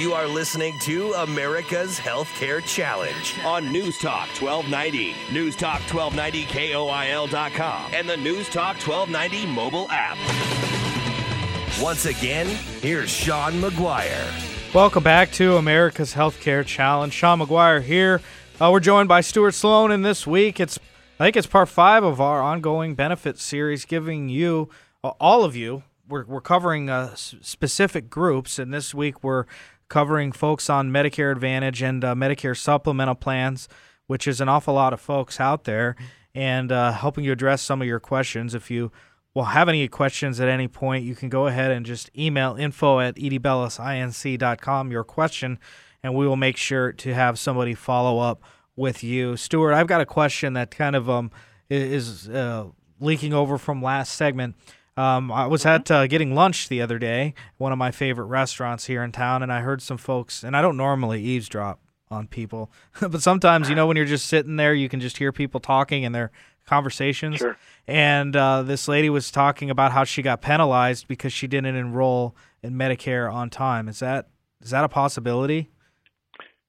You 0.00 0.14
are 0.14 0.26
listening 0.26 0.78
to 0.78 1.12
America's 1.12 1.98
Healthcare 1.98 2.64
Challenge 2.64 3.34
on 3.44 3.70
News 3.70 3.98
Talk 3.98 4.28
1290, 4.28 5.14
News 5.30 5.54
Talk 5.54 5.82
1290 5.92 6.46
KOIL.com, 6.46 7.90
and 7.92 8.08
the 8.08 8.16
News 8.16 8.48
Talk 8.48 8.76
1290 8.76 9.46
mobile 9.48 9.88
app. 9.90 10.16
Once 11.82 12.06
again, 12.06 12.46
here's 12.80 13.10
Sean 13.10 13.60
McGuire. 13.60 14.72
Welcome 14.72 15.02
back 15.02 15.32
to 15.32 15.58
America's 15.58 16.14
Healthcare 16.14 16.64
Challenge. 16.64 17.12
Sean 17.12 17.38
McGuire 17.38 17.82
here. 17.82 18.22
Uh, 18.58 18.70
we're 18.72 18.80
joined 18.80 19.10
by 19.10 19.20
Stuart 19.20 19.52
Sloan, 19.52 19.90
and 19.90 20.02
this 20.02 20.26
week 20.26 20.58
it's 20.58 20.78
I 21.18 21.24
think 21.24 21.36
it's 21.36 21.46
part 21.46 21.68
five 21.68 22.04
of 22.04 22.22
our 22.22 22.40
ongoing 22.40 22.94
benefit 22.94 23.38
series, 23.38 23.84
giving 23.84 24.30
you 24.30 24.70
uh, 25.04 25.08
all 25.20 25.44
of 25.44 25.54
you. 25.54 25.82
We're 26.08 26.24
we're 26.24 26.40
covering 26.40 26.88
uh, 26.88 27.14
specific 27.16 28.08
groups, 28.08 28.58
and 28.58 28.72
this 28.72 28.94
week 28.94 29.22
we're 29.22 29.44
covering 29.90 30.32
folks 30.32 30.70
on 30.70 30.90
Medicare 30.90 31.32
Advantage 31.32 31.82
and 31.82 32.02
uh, 32.02 32.14
Medicare 32.14 32.56
supplemental 32.56 33.14
plans, 33.14 33.68
which 34.06 34.26
is 34.26 34.40
an 34.40 34.48
awful 34.48 34.72
lot 34.72 34.94
of 34.94 35.00
folks 35.00 35.38
out 35.38 35.64
there, 35.64 35.96
and 36.34 36.72
uh, 36.72 36.92
helping 36.92 37.24
you 37.24 37.32
address 37.32 37.60
some 37.60 37.82
of 37.82 37.88
your 37.88 38.00
questions. 38.00 38.54
If 38.54 38.70
you 38.70 38.90
will 39.34 39.44
have 39.44 39.68
any 39.68 39.86
questions 39.88 40.40
at 40.40 40.48
any 40.48 40.68
point, 40.68 41.04
you 41.04 41.14
can 41.14 41.28
go 41.28 41.46
ahead 41.46 41.70
and 41.70 41.84
just 41.84 42.08
email 42.16 42.56
info 42.56 43.00
at 43.00 43.16
edbellisinc.com 43.16 44.90
your 44.90 45.04
question, 45.04 45.58
and 46.02 46.14
we 46.14 46.26
will 46.26 46.36
make 46.36 46.56
sure 46.56 46.92
to 46.92 47.12
have 47.12 47.38
somebody 47.38 47.74
follow 47.74 48.20
up 48.20 48.42
with 48.76 49.04
you. 49.04 49.36
Stuart, 49.36 49.74
I've 49.74 49.88
got 49.88 50.00
a 50.00 50.06
question 50.06 50.54
that 50.54 50.70
kind 50.70 50.96
of 50.96 51.10
um, 51.10 51.30
is 51.68 52.28
uh, 52.28 52.68
leaking 53.00 53.34
over 53.34 53.58
from 53.58 53.82
last 53.82 54.14
segment. 54.14 54.54
Um, 54.96 55.32
I 55.32 55.46
was 55.46 55.64
at 55.64 55.90
uh, 55.90 56.06
getting 56.06 56.34
lunch 56.34 56.68
the 56.68 56.82
other 56.82 56.98
day, 56.98 57.34
one 57.56 57.72
of 57.72 57.78
my 57.78 57.90
favorite 57.90 58.26
restaurants 58.26 58.86
here 58.86 59.02
in 59.02 59.12
town, 59.12 59.42
and 59.42 59.52
I 59.52 59.60
heard 59.60 59.80
some 59.82 59.96
folks, 59.96 60.42
and 60.42 60.56
I 60.56 60.62
don't 60.62 60.76
normally 60.76 61.22
eavesdrop 61.22 61.80
on 62.10 62.26
people, 62.26 62.70
but 63.00 63.22
sometimes, 63.22 63.68
you 63.68 63.74
know, 63.74 63.86
when 63.86 63.96
you're 63.96 64.06
just 64.06 64.26
sitting 64.26 64.56
there, 64.56 64.74
you 64.74 64.88
can 64.88 65.00
just 65.00 65.16
hear 65.18 65.32
people 65.32 65.60
talking 65.60 66.04
and 66.04 66.14
their 66.14 66.32
conversations. 66.66 67.36
Sure. 67.36 67.56
And 67.86 68.34
uh, 68.36 68.62
this 68.62 68.88
lady 68.88 69.10
was 69.10 69.30
talking 69.30 69.70
about 69.70 69.92
how 69.92 70.04
she 70.04 70.22
got 70.22 70.40
penalized 70.40 71.08
because 71.08 71.32
she 71.32 71.46
didn't 71.46 71.76
enroll 71.76 72.36
in 72.62 72.74
Medicare 72.74 73.32
on 73.32 73.50
time. 73.50 73.88
Is 73.88 74.00
that 74.00 74.28
is 74.60 74.70
that 74.70 74.84
a 74.84 74.88
possibility? 74.88 75.70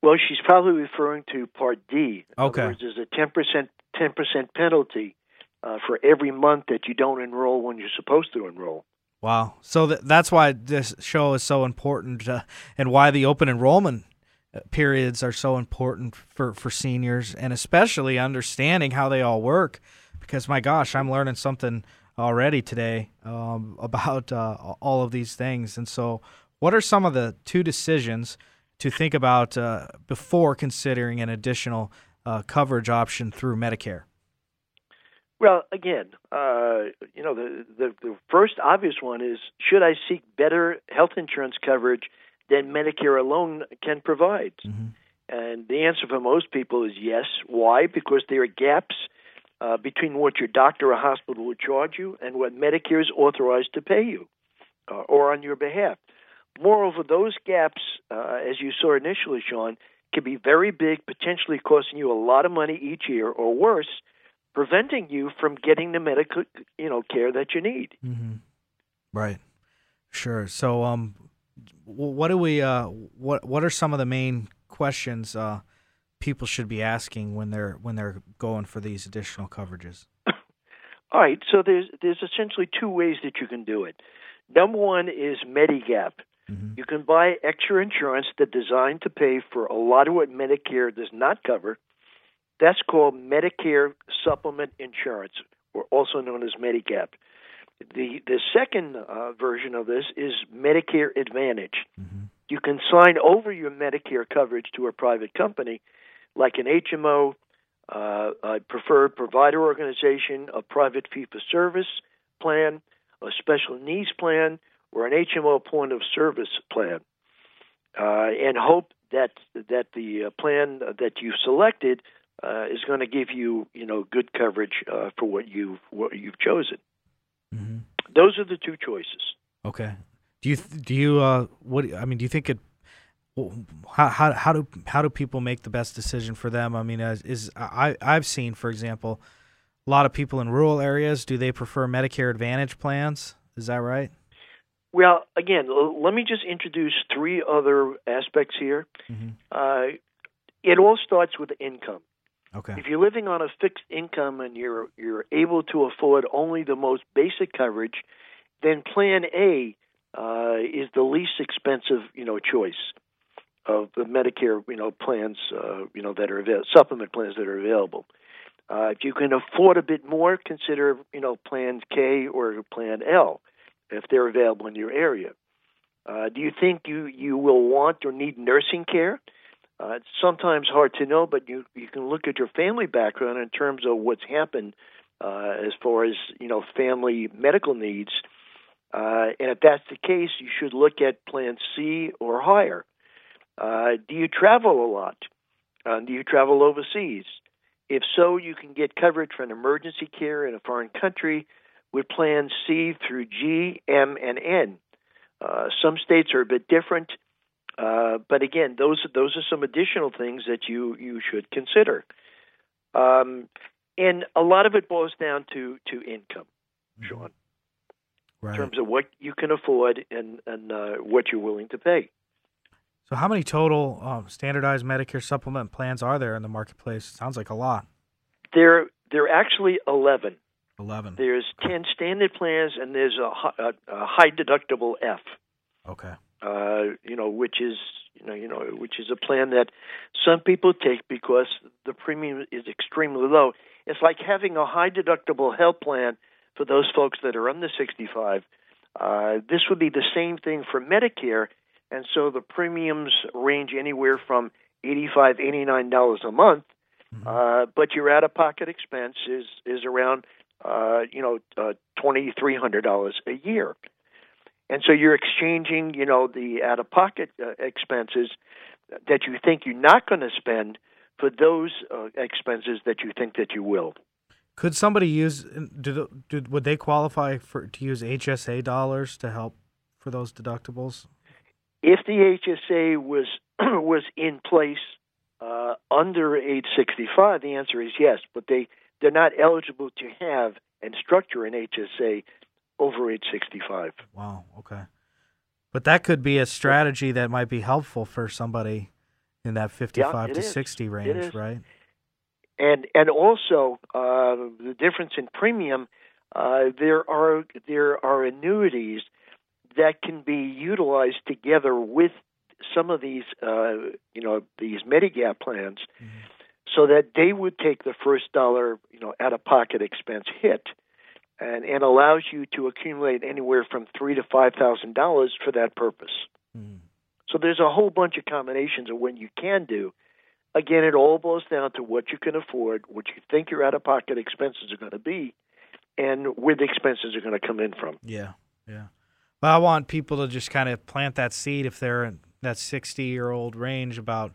Well, 0.02 0.16
she's 0.18 0.40
probably 0.44 0.74
referring 0.74 1.24
to 1.34 1.46
Part 1.48 1.80
D. 1.90 2.26
In 2.38 2.44
Okay. 2.44 2.66
Words, 2.66 2.80
there's 2.82 2.98
a 2.98 3.16
ten 3.16 3.30
percent 3.30 3.70
ten 3.96 4.14
percent 4.14 4.54
penalty 4.56 5.16
uh, 5.64 5.78
for 5.86 6.00
every 6.04 6.32
month 6.32 6.66
that 6.70 6.88
you 6.88 6.94
don't 6.94 7.22
enroll 7.22 7.62
when 7.62 7.78
you're 7.78 7.90
supposed 7.96 8.34
to 8.34 8.48
enroll. 8.48 8.86
Wow. 9.22 9.56
So 9.62 9.88
th- 9.88 10.00
that's 10.04 10.32
why 10.32 10.52
this 10.52 10.96
show 11.00 11.34
is 11.34 11.44
so 11.44 11.64
important 11.64 12.28
uh, 12.28 12.42
and 12.78 12.92
why 12.92 13.12
the 13.12 13.26
open 13.26 13.50
enrollment 13.50 14.06
uh, 14.54 14.62
periods 14.72 15.22
are 15.22 15.32
so 15.32 15.58
important 15.58 16.16
for, 16.16 16.54
for 16.54 16.70
seniors 16.72 17.36
and 17.36 17.54
especially 17.54 18.18
understanding 18.18 18.92
how 18.92 19.10
they 19.10 19.22
all 19.22 19.42
work 19.42 19.80
because 20.22 20.48
my 20.48 20.62
gosh, 20.62 20.96
I'm 20.96 21.12
learning 21.12 21.36
something 21.36 21.84
already 22.18 22.62
today 22.62 23.10
um, 23.26 23.76
about 23.82 24.32
uh, 24.32 24.56
all 24.80 25.04
of 25.04 25.12
these 25.12 25.36
things. 25.36 25.78
And 25.78 25.88
so, 25.88 26.22
what 26.60 26.74
are 26.74 26.82
some 26.82 27.06
of 27.06 27.14
the 27.14 27.36
two 27.44 27.64
decisions 27.64 28.38
to 28.78 28.90
think 28.90 29.14
about 29.14 29.58
uh, 29.58 29.88
before 30.08 30.56
considering 30.56 31.20
an 31.20 31.28
additional 31.28 31.92
uh, 32.26 32.44
coverage 32.44 32.88
option 32.88 33.32
through 33.32 33.56
Medicare? 33.56 34.04
Well, 35.42 35.64
again, 35.72 36.12
uh, 36.32 36.94
you 37.16 37.24
know, 37.24 37.34
the, 37.34 37.66
the 37.76 37.96
the 38.04 38.16
first 38.30 38.54
obvious 38.64 38.96
one 39.02 39.22
is 39.22 39.40
should 39.60 39.82
I 39.82 39.94
seek 40.08 40.22
better 40.38 40.78
health 40.88 41.12
insurance 41.18 41.56
coverage 41.66 42.04
than 42.52 42.72
Medicare 42.72 43.20
alone 43.20 43.64
can 43.82 44.02
provide? 44.02 44.54
And 45.28 45.68
the 45.68 45.86
answer 45.86 46.06
for 46.08 46.20
most 46.20 46.52
people 46.52 46.84
is 46.84 46.92
yes. 46.96 47.26
Why? 47.48 47.88
Because 47.88 48.22
there 48.30 48.44
are 48.44 48.48
gaps 48.48 48.96
uh, 49.62 49.78
between 49.78 50.14
what 50.16 50.38
your 50.38 50.48
doctor 50.48 50.94
or 50.94 50.98
hospital 50.98 51.44
will 51.44 51.56
charge 51.56 51.94
you 51.98 52.20
and 52.22 52.36
what 52.36 52.54
Medicare 52.56 53.02
is 53.02 53.10
authorized 53.18 53.74
to 53.74 53.82
pay 53.82 54.04
you 54.04 54.28
uh, 54.92 55.02
or 55.10 55.34
on 55.34 55.42
your 55.42 55.56
behalf. 55.56 55.98
Moreover, 56.62 57.02
those 57.02 57.34
gaps, 57.48 57.82
uh, 58.12 58.40
as 58.48 58.60
you 58.60 58.72
saw 58.80 58.96
initially, 58.96 59.42
Sean, 59.50 59.78
can 60.14 60.24
be 60.24 60.36
very 60.36 60.70
big, 60.70 61.04
potentially 61.08 61.58
costing 61.58 61.98
you 61.98 62.12
a 62.12 62.20
lot 62.32 62.46
of 62.46 62.52
money 62.52 62.78
each 62.80 63.04
year, 63.10 63.28
or 63.30 63.56
worse, 63.56 63.88
preventing 64.54 65.10
you 65.10 65.32
from 65.40 65.56
getting 65.56 65.92
the 65.92 66.00
medical, 66.00 66.44
you 66.78 66.90
know, 66.90 67.02
care 67.10 67.32
that 67.32 67.54
you 67.56 67.62
need. 67.62 67.90
Mm-hmm. 68.06 68.36
Right. 69.14 69.38
Sure. 70.10 70.48
So, 70.48 70.84
um, 70.84 71.16
what 71.86 72.28
do 72.28 72.38
we? 72.38 72.62
Uh, 72.62 72.86
what 72.86 73.46
What 73.46 73.64
are 73.64 73.70
some 73.70 73.94
of 73.94 74.00
the 74.00 74.06
main 74.06 74.50
questions 74.68 75.36
uh, 75.36 75.62
people 76.20 76.48
should 76.48 76.68
be 76.68 76.82
asking 76.82 77.36
when 77.36 77.50
they're 77.50 77.78
when 77.82 77.96
they're 77.96 78.22
going 78.38 78.66
for 78.66 78.80
these 78.80 79.06
additional 79.06 79.48
coverages? 79.48 80.06
All 81.12 81.22
right, 81.22 81.40
so 81.52 81.64
there's 81.66 81.86
there's 82.02 82.22
essentially 82.22 82.70
two 82.80 82.90
ways 82.90 83.18
that 83.24 83.34
you 83.42 83.48
can 83.48 83.64
do 83.64 83.86
it. 83.86 83.96
Number 84.54 84.78
one 84.78 85.08
is 85.08 85.38
Medigap. 85.48 86.12
You 86.76 86.84
can 86.84 87.04
buy 87.04 87.36
extra 87.44 87.82
insurance 87.82 88.26
that's 88.38 88.52
designed 88.52 89.04
to 89.04 89.10
pay 89.10 89.42
for 89.54 89.68
a 89.68 89.74
lot 89.74 90.10
of 90.10 90.14
what 90.14 90.30
Medicare 90.30 90.94
does 90.94 91.08
not 91.14 91.44
cover. 91.44 91.78
That's 92.62 92.80
called 92.88 93.16
Medicare 93.16 93.94
Supplement 94.24 94.72
Insurance, 94.78 95.34
or 95.74 95.86
also 95.90 96.22
known 96.22 96.44
as 96.44 96.52
Medigap. 96.62 97.08
The 97.96 98.22
the 98.28 98.40
second 98.54 98.96
uh, 98.96 99.32
version 99.34 99.74
of 99.74 99.88
this 99.88 100.06
is 100.16 100.34
Medicare 100.56 101.10
Advantage. 101.20 101.74
You 102.50 102.60
can 102.60 102.80
sign 102.92 103.16
over 103.18 103.52
your 103.52 103.72
Medicare 103.72 104.26
coverage 104.32 104.68
to 104.76 104.86
a 104.86 104.92
private 104.92 105.34
company, 105.34 105.82
like 106.36 106.54
an 106.58 106.68
HMO, 106.68 107.34
uh, 107.90 108.32
a 108.44 108.60
preferred 108.60 109.16
provider 109.16 109.60
organization, 109.60 110.50
a 110.54 110.62
private 110.62 111.08
fee 111.12 111.26
for 111.32 111.40
service 111.52 111.88
plan, 112.40 112.82
a 113.24 113.30
special 113.40 113.80
needs 113.80 114.12
plan, 114.20 114.60
or 114.92 115.08
an 115.08 115.14
HMO 115.14 115.64
point 115.66 115.94
of 115.94 116.02
service 116.14 116.60
plan, 116.72 117.00
uh, 118.00 118.30
and 118.40 118.56
hope 118.56 118.92
that 119.12 119.32
that 119.70 119.88
the 119.96 120.26
uh, 120.26 120.30
plan 120.40 120.80
that 121.00 121.14
you 121.22 121.34
selected 121.44 122.04
uh, 122.44 122.66
is 122.66 122.80
going 122.88 123.00
to 123.00 123.08
give 123.08 123.30
you 123.34 123.68
you 123.74 123.86
know 123.86 124.06
good 124.12 124.32
coverage 124.34 124.84
uh, 124.92 125.10
for 125.18 125.30
what 125.30 125.48
you 125.48 125.78
what 125.90 126.16
you've 126.18 126.40
chosen. 126.40 126.78
Those 128.14 128.38
are 128.38 128.46
the 128.46 128.58
two 128.58 128.76
choices. 128.78 129.22
Okay. 129.66 129.94
Do 130.42 130.50
you 130.50 130.56
do 130.56 130.94
you 130.94 131.20
uh 131.20 131.48
what 131.62 131.94
I 131.94 132.06
mean? 132.06 132.18
Do 132.18 132.24
you 132.24 132.30
think 132.30 132.50
it? 132.50 132.60
How 133.88 134.10
how 134.10 134.34
how 134.34 134.54
do 134.54 134.68
how 134.88 135.02
do 135.02 135.10
people 135.10 135.40
make 135.40 135.62
the 135.62 135.70
best 135.70 135.96
decision 135.96 136.36
for 136.36 136.50
them? 136.50 136.76
I 136.76 136.84
mean, 136.84 137.00
as, 137.00 137.22
is 137.22 137.50
I 137.56 137.96
I've 138.02 138.26
seen, 138.26 138.54
for 138.54 138.70
example, 138.70 139.22
a 139.88 139.90
lot 139.90 140.06
of 140.06 140.14
people 140.14 140.42
in 140.42 140.50
rural 140.50 140.82
areas. 140.82 141.26
Do 141.26 141.38
they 141.38 141.52
prefer 141.52 141.88
Medicare 141.88 142.30
Advantage 142.30 142.80
plans? 142.80 143.36
Is 143.56 143.68
that 143.68 143.78
right? 143.78 144.12
Well, 144.94 145.24
again, 145.38 145.68
l- 145.70 146.02
let 146.02 146.14
me 146.14 146.26
just 146.28 146.44
introduce 146.44 146.94
three 147.14 147.42
other 147.48 147.96
aspects 148.06 148.56
here. 148.60 148.86
Uh, 149.52 149.96
it 150.64 150.80
all 150.80 150.98
starts 151.04 151.40
with 151.40 151.52
income. 151.60 152.02
Okay. 152.56 152.74
If 152.78 152.86
you're 152.88 153.00
living 153.00 153.28
on 153.28 153.42
a 153.42 153.48
fixed 153.62 153.84
income 153.90 154.42
and 154.42 154.58
you're 154.58 154.88
you're 154.98 155.26
able 155.32 155.64
to 155.64 155.86
afford 155.86 156.26
only 156.34 156.64
the 156.64 156.76
most 156.76 157.04
basic 157.16 157.54
coverage, 157.54 158.04
then 158.62 158.84
Plan 158.94 159.24
A 159.34 159.76
uh, 160.18 160.58
is 160.58 160.90
the 160.94 161.02
least 161.02 161.40
expensive, 161.40 162.02
you 162.14 162.26
know, 162.26 162.40
choice 162.40 162.74
of 163.66 163.90
the 163.96 164.04
Medicare, 164.04 164.62
you 164.68 164.76
know, 164.76 164.92
plans, 164.92 165.38
uh, 165.56 165.86
you 165.94 166.02
know, 166.02 166.14
that 166.14 166.30
are 166.30 166.40
available, 166.40 166.66
supplement 166.76 167.14
plans 167.14 167.36
that 167.38 167.48
are 167.48 167.60
available. 167.60 168.06
Uh, 168.70 168.90
if 168.90 169.00
you 169.04 169.14
can 169.14 169.32
afford 169.34 169.78
a 169.78 169.82
bit 169.82 170.08
more, 170.08 170.38
consider, 170.38 170.98
you 171.14 171.22
know, 171.22 171.36
Plan 171.36 171.82
K 171.94 172.28
or 172.28 172.64
Plan 172.74 173.00
L 173.04 173.42
if 173.90 174.06
they're 174.10 174.28
available 174.28 174.68
in 174.68 174.76
your 174.76 174.92
area. 174.92 175.32
Uh, 176.06 176.30
do 176.34 176.42
you 176.42 176.52
think 176.60 176.84
you, 176.88 177.06
you 177.06 177.38
will 177.38 177.70
want 177.70 177.98
or 178.06 178.12
need 178.12 178.38
nursing 178.38 178.86
care? 178.86 179.20
Uh, 179.82 179.94
it's 179.94 180.06
sometimes 180.22 180.68
hard 180.72 180.94
to 180.94 181.06
know, 181.06 181.26
but 181.26 181.50
you 181.50 181.66
you 181.76 181.88
can 181.88 182.08
look 182.10 182.28
at 182.28 182.38
your 182.38 182.50
family 182.50 182.86
background 182.86 183.40
in 183.40 183.50
terms 183.50 183.84
of 183.86 183.98
what's 183.98 184.22
happened 184.30 184.76
uh, 185.24 185.54
as 185.66 185.74
far 185.82 186.06
as 186.06 186.14
you 186.40 186.48
know 186.48 186.64
family 186.76 187.30
medical 187.36 187.74
needs. 187.74 188.12
Uh, 188.94 189.28
and 189.40 189.50
if 189.50 189.60
that's 189.62 189.84
the 189.90 189.96
case, 189.96 190.30
you 190.40 190.50
should 190.60 190.74
look 190.74 191.02
at 191.02 191.26
Plan 191.26 191.58
C 191.76 192.12
or 192.20 192.42
higher. 192.42 192.86
Uh, 193.58 193.92
do 194.08 194.16
you 194.16 194.28
travel 194.28 194.86
a 194.86 194.90
lot? 194.92 195.18
Uh, 195.86 196.00
do 196.02 196.14
you 196.14 196.24
travel 196.24 196.62
overseas? 196.62 197.26
If 197.90 198.04
so, 198.16 198.38
you 198.38 198.54
can 198.54 198.74
get 198.74 198.96
coverage 198.96 199.32
for 199.36 199.44
an 199.44 199.52
emergency 199.52 200.08
care 200.08 200.46
in 200.46 200.54
a 200.54 200.60
foreign 200.60 200.90
country 200.90 201.48
with 201.92 202.08
Plan 202.08 202.50
C 202.68 202.94
through 203.08 203.26
G, 203.26 203.82
M, 203.88 204.18
and 204.22 204.38
N. 204.38 204.78
Uh, 205.42 205.68
some 205.82 205.98
states 205.98 206.34
are 206.34 206.42
a 206.42 206.46
bit 206.46 206.68
different. 206.68 207.12
Uh, 207.78 208.18
but 208.30 208.42
again, 208.44 208.76
those 208.78 209.00
those 209.14 209.36
are 209.38 209.44
some 209.50 209.64
additional 209.64 210.12
things 210.16 210.44
that 210.48 210.68
you 210.68 210.96
you 210.98 211.22
should 211.32 211.50
consider. 211.52 212.04
Um, 212.94 213.48
and 213.98 214.26
a 214.36 214.42
lot 214.42 214.66
of 214.66 214.76
it 214.76 214.90
boils 214.90 215.14
down 215.20 215.46
to 215.54 215.78
to 215.92 216.02
income, 216.02 216.46
Sean, 217.02 217.30
Right. 218.42 218.52
in 218.52 218.58
terms 218.58 218.78
of 218.80 218.88
what 218.88 219.06
you 219.20 219.34
can 219.34 219.52
afford 219.52 220.06
and 220.12 220.40
and 220.46 220.72
uh, 220.72 220.96
what 220.98 221.26
you're 221.32 221.42
willing 221.42 221.70
to 221.70 221.78
pay. 221.78 222.10
So, 223.10 223.16
how 223.16 223.28
many 223.28 223.44
total 223.44 224.00
um, 224.02 224.30
standardized 224.30 224.86
Medicare 224.86 225.22
supplement 225.24 225.72
plans 225.72 226.02
are 226.02 226.18
there 226.20 226.36
in 226.36 226.42
the 226.44 226.50
marketplace? 226.50 227.06
sounds 227.06 227.36
like 227.36 227.50
a 227.50 227.54
lot. 227.56 227.86
There, 228.54 228.88
there 229.12 229.24
are 229.26 229.30
actually 229.30 229.80
eleven. 229.88 230.36
Eleven. 230.80 231.16
There's 231.18 231.46
ten 231.62 231.84
standard 231.94 232.34
plans, 232.34 232.74
and 232.80 232.96
there's 232.96 233.18
a, 233.20 233.62
a, 233.62 233.68
a 233.88 234.06
high 234.06 234.30
deductible 234.32 234.94
F. 235.02 235.20
Okay. 235.88 236.14
Uh, 236.42 236.96
you 237.04 237.16
know, 237.16 237.30
which 237.30 237.62
is 237.62 237.78
you 238.16 238.26
know, 238.26 238.34
you 238.34 238.48
know, 238.48 238.60
which 238.78 239.00
is 239.00 239.08
a 239.12 239.16
plan 239.16 239.52
that 239.52 239.68
some 240.26 240.40
people 240.40 240.74
take 240.74 241.08
because 241.08 241.48
the 241.86 241.94
premium 241.94 242.46
is 242.52 242.64
extremely 242.68 243.28
low. 243.28 243.54
It's 243.86 244.02
like 244.02 244.18
having 244.26 244.58
a 244.58 244.66
high 244.66 244.90
deductible 244.90 245.58
health 245.58 245.78
plan 245.82 246.18
for 246.56 246.66
those 246.66 246.92
folks 246.96 247.20
that 247.24 247.36
are 247.36 247.50
under 247.50 247.70
65. 247.78 248.44
Uh, 249.00 249.34
this 249.50 249.62
would 249.70 249.80
be 249.80 249.90
the 249.90 250.04
same 250.14 250.38
thing 250.38 250.64
for 250.70 250.82
Medicare, 250.82 251.48
and 251.90 252.06
so 252.14 252.30
the 252.30 252.42
premiums 252.42 253.14
range 253.34 253.72
anywhere 253.78 254.20
from 254.28 254.52
85 254.84 255.38
$89 255.38 256.28
a 256.28 256.32
month, 256.32 256.64
mm-hmm. 257.16 257.28
uh, 257.28 257.66
but 257.76 257.94
your 257.94 258.10
out-of-pocket 258.10 258.68
expense 258.68 259.16
is 259.30 259.46
is 259.66 259.86
around 259.86 260.26
uh, 260.66 261.02
you 261.12 261.22
know 261.22 261.40
uh, 261.58 261.74
$2,300 262.04 263.12
a 263.28 263.48
year. 263.48 263.76
And 264.72 264.82
so 264.88 264.94
you're 264.94 265.14
exchanging, 265.14 265.94
you 265.94 266.06
know, 266.06 266.28
the 266.28 266.64
out-of-pocket 266.64 267.32
uh, 267.44 267.52
expenses 267.60 268.32
that 269.08 269.24
you 269.28 269.38
think 269.44 269.64
you're 269.66 269.76
not 269.76 270.08
going 270.08 270.22
to 270.22 270.30
spend 270.36 270.78
for 271.20 271.30
those 271.30 271.72
uh, 271.94 272.08
expenses 272.16 272.80
that 272.86 273.02
you 273.04 273.12
think 273.16 273.36
that 273.36 273.50
you 273.54 273.64
will. 273.64 273.94
Could 274.56 274.76
somebody 274.76 275.10
use? 275.10 275.44
Do, 275.44 276.08
do, 276.30 276.44
would 276.50 276.64
they 276.64 276.78
qualify 276.78 277.38
for 277.38 277.68
to 277.68 277.86
use 277.86 278.02
HSA 278.02 278.64
dollars 278.64 279.18
to 279.18 279.30
help 279.30 279.58
for 280.00 280.10
those 280.10 280.32
deductibles? 280.32 281.06
If 281.84 282.00
the 282.06 282.38
HSA 282.48 282.98
was 282.98 283.28
was 283.60 284.04
in 284.16 284.40
place 284.48 284.78
uh, 285.42 285.74
under 285.90 286.38
age 286.38 286.66
65, 286.78 287.42
the 287.42 287.56
answer 287.56 287.82
is 287.82 287.92
yes. 288.00 288.20
But 288.34 288.46
they 288.48 288.70
they're 289.02 289.12
not 289.12 289.34
eligible 289.38 289.90
to 289.98 290.10
have 290.20 290.54
and 290.82 290.96
structure 291.00 291.46
an 291.46 291.54
HSA 291.54 292.24
over 292.82 293.12
age 293.12 293.24
65. 293.32 293.92
Wow. 294.14 294.46
Okay. 294.60 294.82
But 295.72 295.86
that 295.86 296.04
could 296.04 296.22
be 296.22 296.38
a 296.38 296.46
strategy 296.46 297.12
that 297.14 297.32
might 297.32 297.48
be 297.48 297.62
helpful 297.62 298.04
for 298.04 298.28
somebody 298.28 298.92
in 299.46 299.54
that 299.54 299.72
55 299.72 300.28
yeah, 300.30 300.34
to 300.34 300.40
is. 300.40 300.52
60 300.52 300.90
range, 300.90 301.34
right? 301.34 301.62
and 302.62 302.88
and 302.94 303.10
also 303.10 303.80
uh, 303.94 304.36
the 304.64 304.76
difference 304.78 305.14
in 305.18 305.28
premium. 305.34 305.88
Uh, 306.34 306.66
there 306.80 307.10
are 307.10 307.44
there 307.68 308.04
are 308.06 308.24
annuities 308.24 309.02
that 309.76 310.02
can 310.02 310.22
be 310.22 310.36
utilized 310.36 311.18
together 311.28 311.76
with 311.76 312.12
some 312.74 312.90
of 312.90 313.02
these 313.02 313.24
uh, 313.42 313.74
you 314.14 314.22
know 314.22 314.42
these 314.60 314.82
Medigap 314.88 315.40
plans, 315.40 315.80
mm-hmm. 316.02 316.20
so 316.74 316.88
that 316.88 317.10
they 317.16 317.34
would 317.34 317.58
take 317.58 317.84
the 317.84 317.96
first 318.04 318.32
dollar 318.32 318.80
you 318.92 319.00
know 319.00 319.14
out 319.20 319.34
of 319.34 319.44
pocket 319.44 319.82
expense 319.82 320.26
hit, 320.42 320.68
and 321.42 321.66
and 321.66 321.84
allows 321.84 322.24
you 322.32 322.46
to 322.56 322.68
accumulate 322.68 323.24
anywhere 323.24 323.68
from 323.70 323.88
three 323.98 324.16
to 324.16 324.24
five 324.32 324.54
thousand 324.58 324.94
dollars 324.96 325.34
for 325.44 325.52
that 325.52 325.76
purpose. 325.76 326.14
Mm-hmm. 326.58 326.78
So 327.30 327.38
there's 327.42 327.60
a 327.60 327.70
whole 327.70 327.90
bunch 327.90 328.16
of 328.18 328.24
combinations 328.26 328.90
of 328.90 328.98
what 328.98 329.18
you 329.18 329.28
can 329.38 329.66
do 329.66 329.92
again, 330.56 330.84
it 330.84 330.96
all 330.96 331.18
boils 331.18 331.44
down 331.50 331.72
to 331.74 331.84
what 331.84 332.12
you 332.12 332.18
can 332.18 332.36
afford, 332.36 332.84
what 332.88 333.08
you 333.08 333.22
think 333.30 333.52
your 333.52 333.64
out 333.64 333.74
of 333.74 333.84
pocket 333.84 334.18
expenses 334.18 334.72
are 334.72 334.78
going 334.78 334.92
to 334.92 335.00
be, 335.00 335.34
and 335.98 336.38
where 336.38 336.56
the 336.56 336.64
expenses 336.64 337.16
are 337.16 337.22
going 337.22 337.40
to 337.40 337.46
come 337.46 337.60
in 337.60 337.74
from. 337.80 337.98
Yeah, 338.04 338.34
yeah. 338.68 338.88
Well, 339.42 339.56
I 339.56 339.58
want 339.58 339.88
people 339.88 340.18
to 340.18 340.28
just 340.28 340.52
kind 340.52 340.70
of 340.70 340.86
plant 340.86 341.16
that 341.16 341.34
seed 341.34 341.66
if 341.66 341.80
they're 341.80 342.04
in 342.04 342.20
that 342.42 342.58
60 342.58 343.04
year 343.04 343.32
old 343.32 343.56
range 343.56 343.98
about 343.98 344.34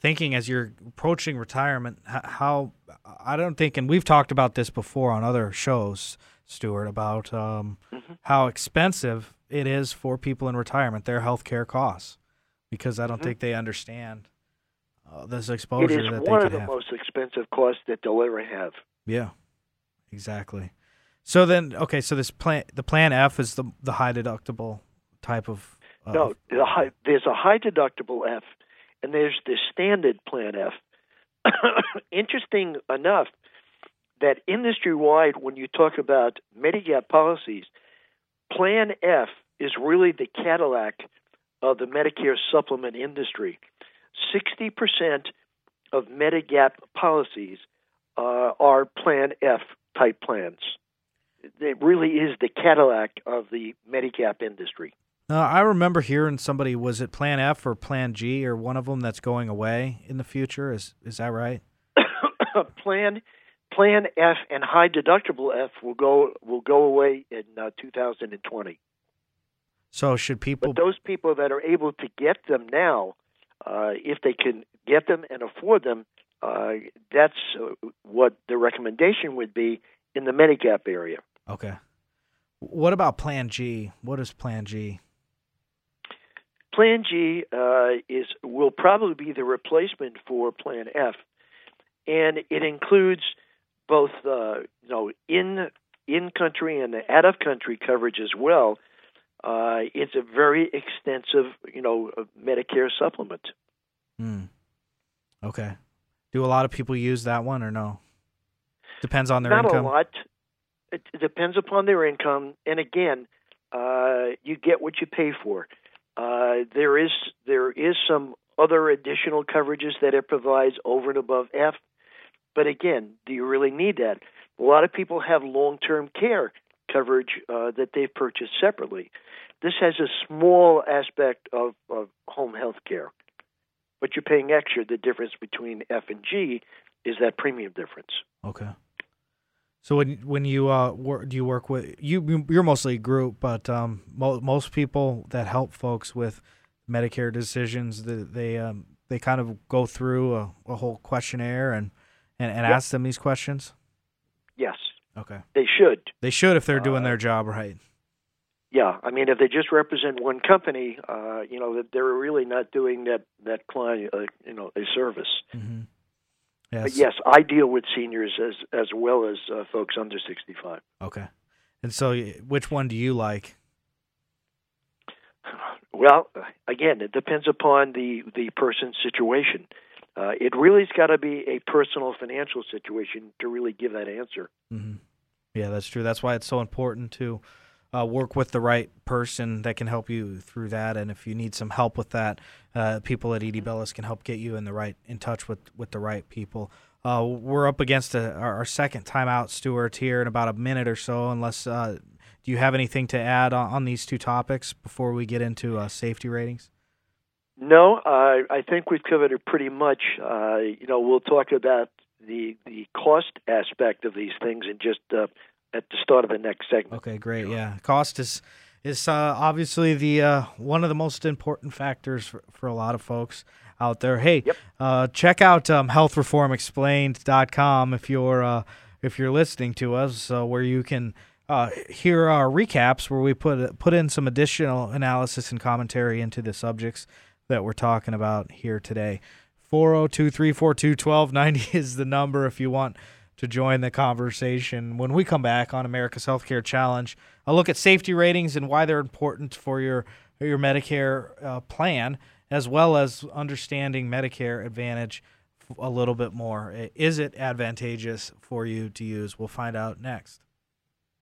thinking 0.00 0.34
as 0.34 0.48
you're 0.48 0.72
approaching 0.86 1.36
retirement 1.36 1.98
how 2.04 2.72
I 3.24 3.36
don't 3.36 3.56
think, 3.56 3.76
and 3.76 3.88
we've 3.88 4.04
talked 4.04 4.30
about 4.30 4.54
this 4.54 4.70
before 4.70 5.12
on 5.12 5.24
other 5.24 5.50
shows, 5.50 6.18
Stuart, 6.46 6.86
about 6.86 7.32
um, 7.32 7.78
mm-hmm. 7.92 8.14
how 8.22 8.46
expensive 8.46 9.34
it 9.48 9.66
is 9.66 9.92
for 9.92 10.18
people 10.18 10.48
in 10.48 10.56
retirement, 10.56 11.04
their 11.04 11.20
health 11.20 11.44
care 11.44 11.64
costs, 11.64 12.18
because 12.70 12.98
I 12.98 13.06
don't 13.06 13.18
mm-hmm. 13.18 13.24
think 13.24 13.40
they 13.40 13.54
understand 13.54 14.28
uh, 15.10 15.26
this 15.26 15.48
exposure. 15.48 15.98
It 15.98 16.06
is 16.06 16.12
that 16.12 16.22
one 16.22 16.44
of 16.44 16.52
the 16.52 16.60
have. 16.60 16.68
most 16.68 16.92
expensive 16.92 17.48
costs 17.50 17.82
that 17.88 18.00
they'll 18.02 18.22
ever 18.22 18.44
have. 18.44 18.72
Yeah, 19.06 19.30
exactly. 20.12 20.72
So 21.22 21.46
then, 21.46 21.74
okay, 21.74 22.00
so 22.00 22.14
this 22.14 22.30
plan, 22.30 22.64
the 22.74 22.82
plan 22.82 23.12
F 23.12 23.40
is 23.40 23.54
the 23.54 23.64
the 23.82 23.92
high 23.92 24.12
deductible 24.12 24.80
type 25.22 25.48
of. 25.48 25.78
Uh, 26.06 26.12
no, 26.12 26.32
the 26.50 26.64
high, 26.66 26.90
there's 27.06 27.26
a 27.26 27.34
high 27.34 27.58
deductible 27.58 28.20
F, 28.28 28.42
and 29.02 29.14
there's 29.14 29.40
the 29.46 29.56
standard 29.72 30.18
plan 30.28 30.54
F. 30.54 30.74
Interesting 32.12 32.76
enough, 32.90 33.28
that 34.20 34.40
industry 34.46 34.94
wide, 34.94 35.34
when 35.40 35.56
you 35.56 35.66
talk 35.66 35.98
about 35.98 36.38
Medigap 36.58 37.08
policies, 37.08 37.64
Plan 38.52 38.92
F 39.02 39.28
is 39.58 39.72
really 39.80 40.12
the 40.12 40.26
Cadillac 40.26 41.00
of 41.62 41.78
the 41.78 41.86
Medicare 41.86 42.36
supplement 42.52 42.96
industry. 42.96 43.58
60% 44.34 45.26
of 45.92 46.06
Medigap 46.06 46.70
policies 46.94 47.58
uh, 48.16 48.52
are 48.60 48.84
Plan 48.84 49.30
F 49.42 49.60
type 49.96 50.20
plans. 50.20 50.58
It 51.60 51.82
really 51.82 52.10
is 52.10 52.36
the 52.40 52.48
Cadillac 52.48 53.20
of 53.26 53.46
the 53.50 53.74
Medigap 53.90 54.42
industry. 54.42 54.94
Uh, 55.30 55.36
I 55.36 55.60
remember 55.60 56.02
hearing 56.02 56.36
somebody 56.36 56.76
was 56.76 57.00
it 57.00 57.10
Plan 57.10 57.40
F 57.40 57.64
or 57.64 57.74
Plan 57.74 58.12
G 58.12 58.46
or 58.46 58.54
one 58.56 58.76
of 58.76 58.84
them 58.84 59.00
that's 59.00 59.20
going 59.20 59.48
away 59.48 60.04
in 60.06 60.18
the 60.18 60.24
future. 60.24 60.70
Is 60.70 60.94
is 61.02 61.16
that 61.16 61.32
right? 61.32 61.62
plan 62.82 63.22
Plan 63.72 64.06
F 64.16 64.36
and 64.50 64.62
high 64.62 64.88
deductible 64.88 65.50
F 65.54 65.70
will 65.82 65.94
go 65.94 66.32
will 66.44 66.60
go 66.60 66.84
away 66.84 67.26
in 67.30 67.42
uh, 67.60 67.70
2020. 67.80 68.78
So 69.90 70.16
should 70.16 70.40
people? 70.40 70.72
But 70.72 70.82
those 70.82 70.98
people 71.04 71.34
that 71.36 71.50
are 71.50 71.62
able 71.62 71.92
to 71.92 72.08
get 72.16 72.38
them 72.48 72.66
now 72.70 73.14
uh, 73.66 73.92
if 74.04 74.18
they 74.22 74.32
can 74.32 74.64
get 74.86 75.06
them 75.06 75.24
and 75.30 75.42
afford 75.42 75.84
them, 75.84 76.04
uh, 76.42 76.72
that's 77.12 77.34
uh, 77.60 77.88
what 78.02 78.34
the 78.48 78.56
recommendation 78.56 79.36
would 79.36 79.54
be 79.54 79.80
in 80.14 80.24
the 80.24 80.32
Medigap 80.32 80.80
area. 80.86 81.18
Okay. 81.48 81.74
What 82.60 82.92
about 82.92 83.18
Plan 83.18 83.48
G? 83.48 83.92
What 84.02 84.20
is 84.20 84.32
Plan 84.32 84.64
G? 84.64 85.00
Plan 86.74 87.04
G 87.08 87.44
uh, 87.52 87.88
is 88.08 88.26
will 88.42 88.70
probably 88.70 89.14
be 89.14 89.32
the 89.32 89.44
replacement 89.44 90.16
for 90.26 90.50
Plan 90.52 90.86
F, 90.94 91.14
and 92.06 92.38
it 92.50 92.62
includes 92.62 93.22
both 93.88 94.10
uh, 94.24 94.60
you 94.82 94.88
know 94.88 95.10
in 95.28 95.68
in 96.06 96.30
country 96.36 96.80
and 96.80 96.94
out 97.08 97.24
of 97.24 97.38
country 97.38 97.78
coverage 97.84 98.20
as 98.22 98.30
well. 98.36 98.78
Uh, 99.42 99.92
it's 99.92 100.14
a 100.14 100.22
very 100.22 100.70
extensive, 100.72 101.52
you 101.72 101.82
know, 101.82 102.10
Medicare 102.42 102.88
supplement. 102.98 103.42
Hmm. 104.18 104.44
Okay. 105.42 105.76
Do 106.32 106.44
a 106.44 106.46
lot 106.46 106.64
of 106.64 106.70
people 106.70 106.96
use 106.96 107.24
that 107.24 107.44
one 107.44 107.62
or 107.62 107.70
no? 107.70 108.00
Depends 109.02 109.30
on 109.30 109.42
their 109.42 109.50
Not 109.50 109.66
income. 109.66 109.84
Not 109.84 109.90
a 109.90 109.92
lot. 109.92 110.06
It, 110.92 111.02
depends 111.20 111.58
upon 111.58 111.86
their 111.86 112.06
income, 112.06 112.54
and 112.64 112.80
again, 112.80 113.26
uh, 113.72 114.36
you 114.44 114.56
get 114.56 114.80
what 114.80 114.94
you 115.00 115.06
pay 115.06 115.32
for. 115.42 115.68
Uh, 116.16 116.64
there 116.74 116.96
is 116.96 117.10
there 117.46 117.70
is 117.70 117.96
some 118.08 118.34
other 118.56 118.88
additional 118.88 119.44
coverages 119.44 119.92
that 120.00 120.14
it 120.14 120.28
provides 120.28 120.76
over 120.84 121.10
and 121.10 121.18
above 121.18 121.48
F, 121.52 121.74
but 122.54 122.66
again, 122.66 123.14
do 123.26 123.32
you 123.32 123.46
really 123.46 123.70
need 123.70 123.96
that? 123.96 124.20
A 124.58 124.62
lot 124.62 124.84
of 124.84 124.92
people 124.92 125.20
have 125.20 125.42
long 125.42 125.78
term 125.78 126.08
care 126.18 126.52
coverage 126.92 127.40
uh, 127.48 127.72
that 127.76 127.90
they've 127.94 128.12
purchased 128.12 128.52
separately. 128.60 129.10
This 129.62 129.72
has 129.80 129.94
a 129.98 130.08
small 130.26 130.82
aspect 130.86 131.48
of, 131.52 131.74
of 131.90 132.08
home 132.28 132.54
health 132.54 132.76
care, 132.86 133.12
but 134.00 134.10
you're 134.14 134.22
paying 134.22 134.50
extra. 134.50 134.84
The 134.84 134.98
difference 134.98 135.32
between 135.40 135.82
F 135.90 136.04
and 136.08 136.24
G 136.28 136.60
is 137.04 137.16
that 137.20 137.36
premium 137.36 137.72
difference. 137.74 138.10
Okay. 138.44 138.68
So 139.82 139.96
when 139.96 140.18
when 140.24 140.44
you 140.44 140.70
uh 140.70 140.92
work, 140.92 141.28
do 141.28 141.36
you 141.36 141.44
work 141.44 141.68
with 141.68 141.94
you 141.98 142.46
you're 142.48 142.62
mostly 142.62 142.94
a 142.94 142.98
group, 142.98 143.36
but 143.40 143.68
um 143.68 144.02
mo- 144.14 144.40
most 144.40 144.72
people 144.72 145.26
that 145.30 145.46
help 145.46 145.72
folks 145.72 146.14
with 146.14 146.40
Medicare 146.88 147.32
decisions 147.32 148.04
they 148.04 148.22
they 148.22 148.58
um 148.58 148.86
they 149.08 149.18
kind 149.18 149.40
of 149.40 149.68
go 149.68 149.84
through 149.84 150.36
a, 150.36 150.54
a 150.66 150.76
whole 150.76 150.96
questionnaire 151.02 151.72
and 151.72 151.90
and, 152.38 152.50
and 152.50 152.60
yep. 152.60 152.70
ask 152.70 152.90
them 152.90 153.02
these 153.02 153.18
questions. 153.18 153.72
Yes. 154.56 154.76
Okay. 155.16 155.40
They 155.54 155.66
should. 155.78 156.00
They 156.20 156.30
should 156.30 156.56
if 156.56 156.66
they're 156.66 156.80
doing 156.80 157.02
uh, 157.02 157.04
their 157.04 157.16
job 157.16 157.46
right. 157.46 157.76
Yeah, 158.74 158.98
I 159.04 159.12
mean, 159.12 159.28
if 159.28 159.38
they 159.38 159.46
just 159.46 159.70
represent 159.70 160.20
one 160.20 160.40
company, 160.40 160.98
uh, 161.08 161.42
you 161.48 161.60
know, 161.60 161.76
that 161.76 161.92
they're 161.92 162.04
really 162.04 162.44
not 162.44 162.72
doing 162.72 163.04
that 163.04 163.22
that 163.44 163.68
client, 163.68 164.12
uh, 164.12 164.26
you 164.44 164.52
know, 164.52 164.72
a 164.76 164.80
service. 164.96 165.28
Mm-hmm. 165.54 165.82
Yes. 166.72 166.82
But 166.82 166.92
yes, 166.94 167.12
I 167.24 167.42
deal 167.42 167.68
with 167.68 167.84
seniors 167.94 168.32
as 168.44 168.54
as 168.72 168.88
well 168.92 169.28
as 169.28 169.36
uh, 169.48 169.62
folks 169.70 169.94
under 169.98 170.16
sixty 170.18 170.56
five. 170.60 170.80
Okay, 171.00 171.28
and 171.84 171.94
so 171.94 172.16
which 172.16 172.68
one 172.72 172.88
do 172.88 172.96
you 172.96 173.14
like? 173.14 173.56
Well, 175.96 176.28
again, 176.66 177.00
it 177.00 177.12
depends 177.12 177.46
upon 177.46 177.92
the 177.92 178.24
the 178.34 178.50
person's 178.56 178.96
situation. 179.00 179.68
Uh, 180.16 180.32
it 180.40 180.54
really's 180.56 180.88
got 180.96 181.08
to 181.08 181.18
be 181.18 181.44
a 181.48 181.58
personal 181.70 182.14
financial 182.18 182.62
situation 182.70 183.32
to 183.40 183.48
really 183.48 183.72
give 183.72 183.92
that 183.92 184.08
answer. 184.08 184.48
Mm-hmm. 184.72 184.94
Yeah, 185.54 185.70
that's 185.70 185.86
true. 185.86 186.02
That's 186.02 186.22
why 186.22 186.34
it's 186.34 186.46
so 186.46 186.60
important 186.60 187.12
to 187.12 187.40
uh, 187.94 188.04
work 188.04 188.34
with 188.34 188.50
the 188.50 188.60
right 188.60 188.90
person 189.04 189.62
that 189.62 189.76
can 189.76 189.86
help 189.86 190.10
you 190.10 190.40
through 190.40 190.68
that. 190.70 190.96
And 190.96 191.10
if 191.10 191.26
you 191.26 191.34
need 191.34 191.54
some 191.54 191.70
help 191.70 191.96
with 191.96 192.10
that, 192.10 192.40
uh, 192.74 193.00
people 193.02 193.34
at 193.34 193.42
Edie 193.42 193.60
Bellis 193.60 193.92
can 193.92 194.04
help 194.04 194.24
get 194.24 194.38
you 194.38 194.56
in 194.56 194.64
the 194.64 194.72
right 194.72 194.96
in 195.06 195.18
touch 195.18 195.48
with 195.48 195.58
with 195.76 195.92
the 195.92 196.00
right 196.00 196.28
people. 196.28 196.70
Uh, 197.04 197.22
we're 197.22 197.68
up 197.68 197.80
against 197.80 198.14
a, 198.14 198.32
our, 198.32 198.64
second 198.64 199.04
timeout, 199.04 199.50
Stuart, 199.50 199.96
here 199.96 200.22
in 200.22 200.26
about 200.26 200.48
a 200.48 200.54
minute 200.54 200.88
or 200.88 200.96
so. 200.96 201.28
Unless, 201.28 201.66
uh, 201.66 201.98
do 202.42 202.50
you 202.50 202.56
have 202.56 202.74
anything 202.74 203.06
to 203.08 203.18
add 203.18 203.52
on, 203.52 203.70
on, 203.70 203.84
these 203.84 204.06
two 204.06 204.16
topics 204.16 204.72
before 204.72 205.12
we 205.12 205.26
get 205.26 205.42
into 205.42 205.76
uh, 205.76 205.86
safety 205.86 206.30
ratings? 206.30 206.70
No, 207.58 208.00
I 208.04 208.62
think 208.68 208.90
we've 208.90 209.02
covered 209.02 209.32
it 209.32 209.44
pretty 209.46 209.68
much. 209.68 210.02
Uh, 210.20 210.58
you 210.58 210.86
know, 210.88 211.00
we'll 211.00 211.20
talk 211.20 211.52
about 211.52 211.90
the 212.26 212.56
the 212.66 212.86
cost 212.96 213.38
aspect 213.46 214.04
of 214.04 214.14
these 214.14 214.32
things 214.42 214.64
in 214.68 214.78
just 214.78 214.98
uh, 215.12 215.26
at 215.72 215.84
the 215.90 215.96
start 216.02 216.24
of 216.24 216.30
the 216.30 216.38
next 216.38 216.68
segment. 216.70 216.94
Okay, 216.94 217.18
great. 217.18 217.46
Yeah, 217.48 217.76
cost 217.82 218.18
is 218.18 218.42
is 218.82 219.06
uh, 219.08 219.12
obviously 219.12 219.94
the 219.94 220.22
uh, 220.22 220.42
one 220.56 220.82
of 220.84 220.88
the 220.88 220.94
most 220.94 221.24
important 221.24 221.74
factors 221.74 222.26
for, 222.26 222.42
for 222.52 222.66
a 222.66 222.74
lot 222.74 222.94
of 222.94 223.02
folks 223.02 223.44
out 223.80 223.98
there. 224.00 224.18
Hey, 224.18 224.42
yep. 224.46 224.56
uh, 224.78 225.08
check 225.08 225.42
out 225.42 225.68
um, 225.70 225.88
healthreformexplained.com 225.88 227.94
if 227.94 228.10
you're 228.10 228.44
uh, 228.44 228.62
if 229.02 229.18
you're 229.18 229.32
listening 229.32 229.74
to 229.74 229.94
us, 229.94 230.30
uh, 230.30 230.46
where 230.46 230.62
you 230.62 230.82
can 230.82 231.14
uh, 231.48 231.70
hear 231.90 232.28
our 232.28 232.46
recaps, 232.46 233.10
where 233.10 233.20
we 233.20 233.34
put 233.34 233.78
put 233.78 233.92
in 233.94 234.08
some 234.08 234.28
additional 234.28 234.90
analysis 234.90 235.50
and 235.50 235.60
commentary 235.60 236.20
into 236.20 236.42
the 236.42 236.52
subjects 236.52 237.06
that 237.48 237.64
we're 237.64 237.72
talking 237.72 238.14
about 238.14 238.50
here 238.50 238.80
today. 238.80 239.20
402 239.70 240.30
342 240.30 240.90
1290 240.90 241.78
is 241.78 241.96
the 241.96 242.04
number 242.04 242.46
if 242.46 242.60
you 242.60 242.70
want 242.70 242.96
to 243.36 243.48
join 243.48 243.80
the 243.80 243.90
conversation. 243.90 244.96
When 244.96 245.12
we 245.12 245.24
come 245.24 245.42
back 245.42 245.74
on 245.74 245.84
America's 245.84 246.26
Healthcare 246.26 246.64
Challenge, 246.64 247.16
I'll 247.46 247.54
look 247.54 247.68
at 247.68 247.76
safety 247.76 248.14
ratings 248.14 248.56
and 248.56 248.68
why 248.68 248.84
they're 248.84 249.00
important 249.00 249.54
for 249.54 249.80
your 249.80 250.04
your 250.40 250.58
Medicare 250.58 251.30
uh, 251.42 251.60
plan, 251.60 252.18
as 252.50 252.68
well 252.68 252.96
as 252.96 253.24
understanding 253.32 254.08
Medicare 254.08 254.64
Advantage 254.64 255.22
a 255.78 255.88
little 255.88 256.14
bit 256.14 256.32
more. 256.32 256.74
Is 256.94 257.18
it 257.18 257.34
advantageous 257.36 258.32
for 258.40 258.66
you 258.66 258.90
to 258.90 259.04
use? 259.04 259.38
We'll 259.38 259.48
find 259.48 259.76
out 259.76 260.00
next. 260.00 260.43